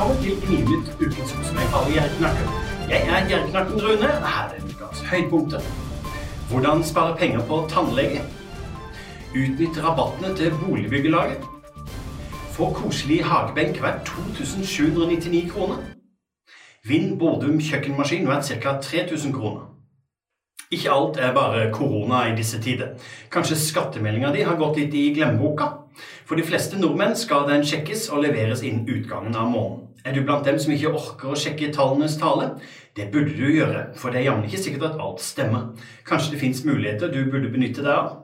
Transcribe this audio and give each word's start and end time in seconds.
Velkommen 0.00 0.22
til 0.24 0.36
Gninytt, 0.40 0.86
ukens 1.00 1.30
som 1.30 1.56
jeg 1.60 1.66
kaller 1.72 1.90
Gjerknakken. 1.92 2.46
Jeg 2.88 3.00
er 3.14 3.26
Gjerknakken 3.28 3.82
Rune, 3.84 4.06
her 4.34 4.46
er 4.54 4.62
ukas 4.68 5.00
høydepunkter. 5.10 5.60
Hvordan 6.50 6.84
spare 6.84 7.16
penger 7.16 7.42
på 7.50 7.58
tannlege? 7.68 8.22
Utnytt 9.40 9.76
rabattene 9.84 10.36
til 10.36 10.56
boligbyggelaget. 10.62 11.44
Få 12.56 12.70
koselig 12.72 13.24
hagebenk 13.24 13.82
verdt 13.82 14.06
2799 14.06 15.52
kroner. 15.52 15.76
Vinn 16.88 17.18
Bordum 17.18 17.60
kjøkkenmaskin 17.60 18.28
verdt 18.28 18.48
ca. 18.48 18.72
3000 18.80 19.36
kroner. 19.36 19.68
Ikke 20.70 20.90
alt 20.94 21.16
er 21.18 21.32
bare 21.34 21.64
korona 21.74 22.28
i 22.28 22.34
disse 22.38 22.60
tider. 22.62 22.92
Kanskje 23.34 23.56
skattemeldinga 23.58 24.28
di 24.30 24.44
har 24.46 24.58
gått 24.58 24.76
litt 24.78 24.92
i 24.94 25.08
glemmeboka? 25.16 25.66
For 26.28 26.38
de 26.38 26.44
fleste 26.46 26.78
nordmenn 26.78 27.16
skal 27.18 27.48
den 27.48 27.64
sjekkes 27.66 28.04
og 28.14 28.22
leveres 28.22 28.62
innen 28.62 28.86
utgangen 28.86 29.34
av 29.34 29.48
måneden. 29.50 29.88
Er 30.06 30.14
du 30.14 30.22
blant 30.22 30.46
dem 30.46 30.60
som 30.62 30.70
ikke 30.72 30.92
orker 30.94 31.32
å 31.32 31.36
sjekke 31.36 31.72
tallenes 31.74 32.14
tale? 32.22 32.52
Det 32.94 33.08
burde 33.10 33.34
du 33.34 33.50
gjøre, 33.50 33.88
for 33.98 34.14
det 34.14 34.22
er 34.22 34.28
jammen 34.28 34.46
ikke 34.46 34.62
sikkert 34.62 34.86
at 34.92 35.02
alt 35.02 35.20
stemmer. 35.24 35.72
Kanskje 36.06 36.36
det 36.36 36.40
fins 36.44 36.62
muligheter 36.64 37.10
du 37.10 37.24
burde 37.26 37.50
benytte 37.50 37.82
deg 37.82 37.90
av? 37.90 38.14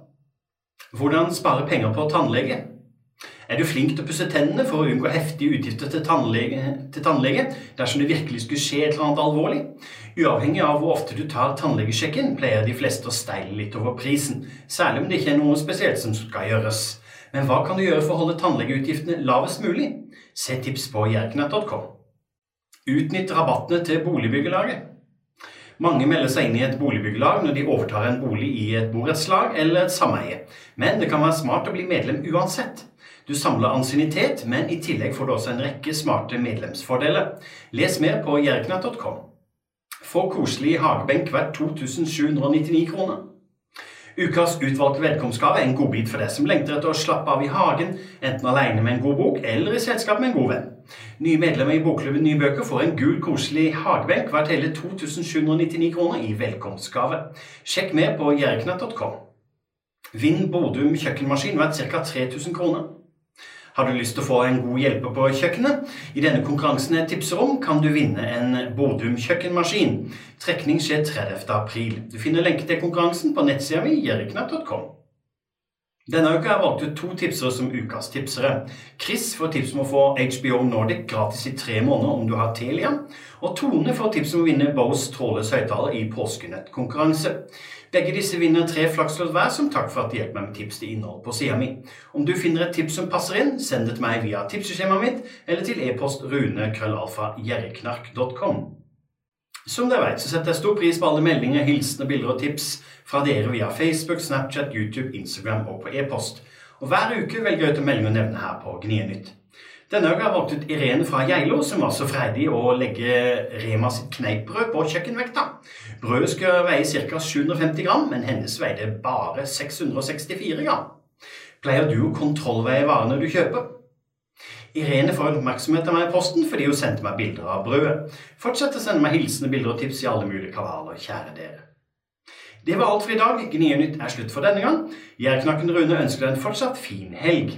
Hvordan 0.94 1.34
spare 1.34 1.66
penger 1.66 1.90
på 1.98 2.06
tannlege? 2.14 2.62
Er 3.46 3.60
du 3.60 3.62
flink 3.68 3.92
til 3.94 4.02
å 4.02 4.06
pusse 4.08 4.26
tennene 4.26 4.64
for 4.66 4.82
å 4.82 4.90
unngå 4.90 5.06
heftige 5.12 5.54
utgifter 5.60 5.90
til 5.90 6.02
tannlege, 6.06 6.62
til 6.94 7.04
tannlege 7.04 7.44
dersom 7.78 8.00
det 8.02 8.08
virkelig 8.10 8.40
skulle 8.42 8.62
skje 8.62 8.80
et 8.82 8.94
eller 8.96 9.04
annet 9.06 9.20
alvorlig? 9.22 9.60
Uavhengig 10.18 10.64
av 10.66 10.80
hvor 10.80 10.96
ofte 10.96 11.14
du 11.14 11.22
tar 11.30 11.54
tannlegesjekken, 11.60 12.34
pleier 12.40 12.66
de 12.66 12.74
fleste 12.74 13.06
å 13.06 13.14
steile 13.14 13.54
litt 13.54 13.76
over 13.78 13.94
prisen, 14.00 14.48
særlig 14.66 15.04
om 15.04 15.06
det 15.10 15.20
ikke 15.20 15.36
er 15.36 15.38
noe 15.38 15.58
spesielt 15.60 16.02
som 16.02 16.16
skal 16.16 16.48
gjøres. 16.50 16.80
Men 17.36 17.46
hva 17.46 17.60
kan 17.68 17.78
du 17.78 17.84
gjøre 17.84 18.02
for 18.02 18.16
å 18.16 18.24
holde 18.24 18.38
tannlegeutgiftene 18.40 19.20
lavest 19.28 19.62
mulig? 19.62 19.92
Se 20.34 20.58
tips 20.64 20.88
på 20.90 21.06
jerknett.com. 21.12 21.86
Utnytt 22.96 23.34
rabattene 23.36 23.84
til 23.86 24.02
boligbyggelaget. 24.02 24.90
Mange 25.82 26.06
melder 26.08 26.32
seg 26.32 26.48
inn 26.48 26.58
i 26.58 26.64
et 26.64 26.78
boligbyggelag 26.80 27.42
når 27.44 27.54
de 27.54 27.66
overtar 27.68 28.08
en 28.08 28.20
bolig 28.22 28.48
i 28.58 28.66
et 28.78 28.90
borettslag 28.90 29.58
eller 29.60 29.84
et 29.84 29.92
sameie, 29.92 30.42
men 30.80 30.98
det 31.02 31.10
kan 31.12 31.20
være 31.20 31.36
smart 31.44 31.68
å 31.68 31.74
bli 31.76 31.84
medlem 31.86 32.22
uansett. 32.32 32.85
Du 33.28 33.34
samler 33.34 33.68
ansiennitet, 33.74 34.44
men 34.46 34.68
i 34.70 34.76
tillegg 34.78 35.14
får 35.14 35.26
du 35.26 35.32
også 35.34 35.50
en 35.50 35.62
rekke 35.64 35.94
smarte 35.94 36.38
medlemsfordeler. 36.38 37.32
Les 37.74 38.00
mer 38.00 38.20
på 38.22 38.38
jerknett.com. 38.38 39.16
Få 40.06 40.28
koselig 40.30 40.76
hagebenk 40.78 41.32
verdt 41.34 41.56
2799 41.58 42.84
kroner. 42.92 43.24
Ukas 44.16 44.54
utvalgte 44.62 45.02
velkomstgave 45.02 45.58
er 45.58 45.66
en 45.66 45.74
godbit 45.76 46.08
for 46.08 46.22
deg 46.22 46.30
som 46.32 46.46
lengter 46.46 46.76
etter 46.76 46.88
å 46.88 46.96
slappe 46.96 47.32
av 47.34 47.42
i 47.42 47.50
hagen, 47.50 47.96
enten 48.22 48.46
alene 48.48 48.84
med 48.84 48.94
en 48.94 49.02
god 49.02 49.18
bok 49.18 49.40
eller 49.42 49.74
i 49.74 49.82
selskap 49.82 50.22
med 50.22 50.30
en 50.30 50.36
god 50.36 50.52
venn. 50.52 50.68
Nye 51.26 51.40
medlemmer 51.42 51.74
i 51.74 51.82
Bokklubben 51.82 52.22
Nye 52.24 52.38
Bøker 52.38 52.64
får 52.64 52.84
en 52.84 52.94
gul, 52.96 53.16
koselig 53.24 53.72
hagebenk 53.74 54.30
verdt 54.32 54.52
hele 54.54 54.70
2799 54.76 55.90
kroner 55.98 56.22
i 56.22 56.30
velkomstgave. 56.38 57.18
Sjekk 57.66 57.90
mer 57.98 58.14
på 58.20 58.36
jerknett.com. 58.38 59.18
Vinn 60.14 60.46
Bodum 60.54 60.94
kjøkkenmaskin 60.94 61.58
verdt 61.58 61.82
ca. 61.90 62.04
3000 62.06 62.54
kroner. 62.54 62.86
Har 63.76 63.84
du 63.84 63.92
lyst 63.92 64.14
til 64.16 64.22
å 64.24 64.26
få 64.30 64.36
en 64.46 64.62
god 64.64 64.78
hjelper 64.80 65.10
på 65.12 65.26
kjøkkenet? 65.36 65.82
I 66.16 66.22
denne 66.24 66.40
konkurransen 66.46 66.96
jeg 66.96 67.10
tipser 67.10 67.42
om, 67.44 67.58
kan 67.60 67.82
du 67.84 67.90
vinne 67.92 68.24
en 68.24 68.54
Bodum 68.78 69.18
kjøkkenmaskin. 69.20 69.98
Trekning 70.40 70.80
skjer 70.80 71.04
30. 71.04 71.44
april. 71.52 71.98
Du 72.08 72.16
finner 72.22 72.46
lenke 72.46 72.64
til 72.64 72.80
konkurransen 72.80 73.36
på 73.36 73.44
nettsida 73.44 73.84
mi 73.84 73.98
jeriknatt.com. 74.00 74.86
Denne 76.06 76.36
uka 76.36 76.46
har 76.46 76.52
jeg 76.54 76.62
valgt 76.62 76.82
ut 76.86 76.92
to 77.00 77.08
tipsere 77.18 77.48
som 77.50 77.72
ukas 77.74 78.12
tipsere. 78.14 78.50
Chris 79.02 79.24
får 79.34 79.48
tips 79.56 79.72
om 79.74 79.80
å 79.82 79.86
få 79.90 80.02
HBO 80.20 80.60
Nordic 80.62 81.00
gratis 81.10 81.42
i 81.50 81.58
tre 81.58 81.80
måneder 81.82 82.12
om 82.12 82.28
du 82.28 82.34
har 82.38 82.52
Telia. 82.54 82.92
Og 83.42 83.56
Tone 83.58 83.94
får 83.94 84.12
tips 84.14 84.34
om 84.36 84.42
å 84.44 84.46
vinne 84.46 84.74
Bose 84.76 85.10
trådløs 85.16 85.50
høyttaler 85.56 85.90
i 85.98 86.10
påskenettkonkurranse. 86.14 87.30
Begge 87.90 88.14
disse 88.14 88.38
vinner 88.38 88.70
tre 88.70 88.86
flakslodd 88.94 89.34
hver 89.34 89.50
som 89.50 89.66
takk 89.74 89.90
for 89.90 90.00
at 90.04 90.10
de 90.14 90.18
hjelper 90.20 90.38
meg 90.38 90.46
med 90.52 90.58
tips 90.60 90.78
til 90.78 90.94
innhold 90.94 91.26
på 91.26 91.34
sida 91.34 91.58
mi. 91.58 91.82
Om 92.14 92.22
du 92.28 92.34
finner 92.38 92.62
et 92.68 92.74
tips 92.78 92.94
som 93.00 93.10
passer 93.10 93.34
inn, 93.42 93.58
send 93.58 93.90
det 93.90 93.98
til 93.98 94.06
meg 94.06 94.22
via 94.22 94.46
tipseskjemaet 94.46 95.02
mitt 95.02 95.26
eller 95.48 95.62
til 95.66 95.82
e-post 95.90 96.22
rune.krøllalfa.jerriknark.com. 96.22 98.85
Som 99.66 99.88
dere 99.90 100.04
vet, 100.12 100.20
så 100.22 100.28
setter 100.30 100.52
jeg 100.52 100.60
stor 100.60 100.76
pris 100.78 100.98
på 101.02 101.08
alle 101.08 101.22
meldinger, 101.26 101.64
hilsener, 101.66 102.06
bilder 102.06 102.36
og 102.36 102.38
tips 102.38 102.68
fra 103.06 103.24
dere 103.26 103.50
via 103.50 103.66
Facebook, 103.74 104.20
Snapchat, 104.22 104.70
YouTube, 104.74 105.10
Instagram 105.18 105.66
og 105.66 105.80
på 105.82 105.90
e-post. 105.90 106.38
Og 106.78 106.88
Hver 106.92 107.16
uke 107.16 107.42
velger 107.42 107.64
jeg 107.64 107.74
ut 107.74 107.80
en 107.80 107.88
melding 107.88 108.06
å 108.06 108.14
nevne 108.14 108.38
her 108.44 108.60
på 108.62 108.76
Gnienytt. 108.84 109.32
Denne 109.90 110.12
uka 110.12 110.22
har 110.22 110.30
jeg 110.30 110.34
valgt 110.36 110.54
ut 110.54 110.70
Irene 110.70 111.06
fra 111.06 111.24
Geilo, 111.26 111.60
som 111.66 111.82
var 111.82 111.92
så 111.94 112.06
freidig 112.10 112.46
å 112.50 112.72
legge 112.78 113.18
Rema 113.62 113.90
sitt 113.94 114.10
kneippbrød 114.16 114.72
på 114.74 114.86
kjøkkenvekta. 114.92 115.44
Brødet 116.02 116.30
skal 116.32 116.62
veie 116.66 116.86
ca. 116.86 117.20
750 117.22 117.86
gram, 117.86 118.06
men 118.10 118.26
hennes 118.26 118.58
veide 118.62 118.90
bare 119.02 119.46
664 119.50 120.62
gram. 120.62 120.92
Pleier 121.62 121.90
du 121.90 122.00
å 122.06 122.14
kontrollveie 122.14 122.86
varene 122.86 123.18
du 123.18 123.26
kjøper? 123.30 123.66
Irene 124.76 125.14
får 125.16 125.38
oppmerksomhet 125.38 125.88
av 125.88 125.96
meg 125.96 126.08
i 126.08 126.12
posten 126.12 126.44
fordi 126.50 126.66
hun 126.68 126.76
sendte 126.76 127.04
meg 127.04 127.16
bilder 127.20 127.48
av 127.48 127.64
brødet. 127.64 128.16
Fortsett 128.42 128.76
å 128.76 128.82
sende 128.82 129.04
meg 129.04 129.16
hilsende 129.16 129.50
bilder 129.52 129.72
og 129.72 129.80
tips 129.80 130.02
i 130.04 130.10
alle 130.10 130.28
mulige 130.28 130.52
kanaler, 130.54 130.98
kjære 131.00 131.32
dere. 131.36 131.62
Det 132.66 132.74
var 132.78 132.90
alt 132.90 133.04
for 133.06 133.14
i 133.14 133.18
dag. 133.20 133.40
Gnienytt 133.52 134.00
er 134.02 134.10
slutt 134.10 134.32
for 134.34 134.44
denne 134.44 134.64
gang. 134.64 134.80
Jerknakken 135.22 135.70
Rune 135.70 136.00
ønsker 136.02 136.26
deg 136.26 136.34
en 136.34 136.42
fortsatt 136.42 136.78
fin 136.80 137.14
helg. 137.14 137.54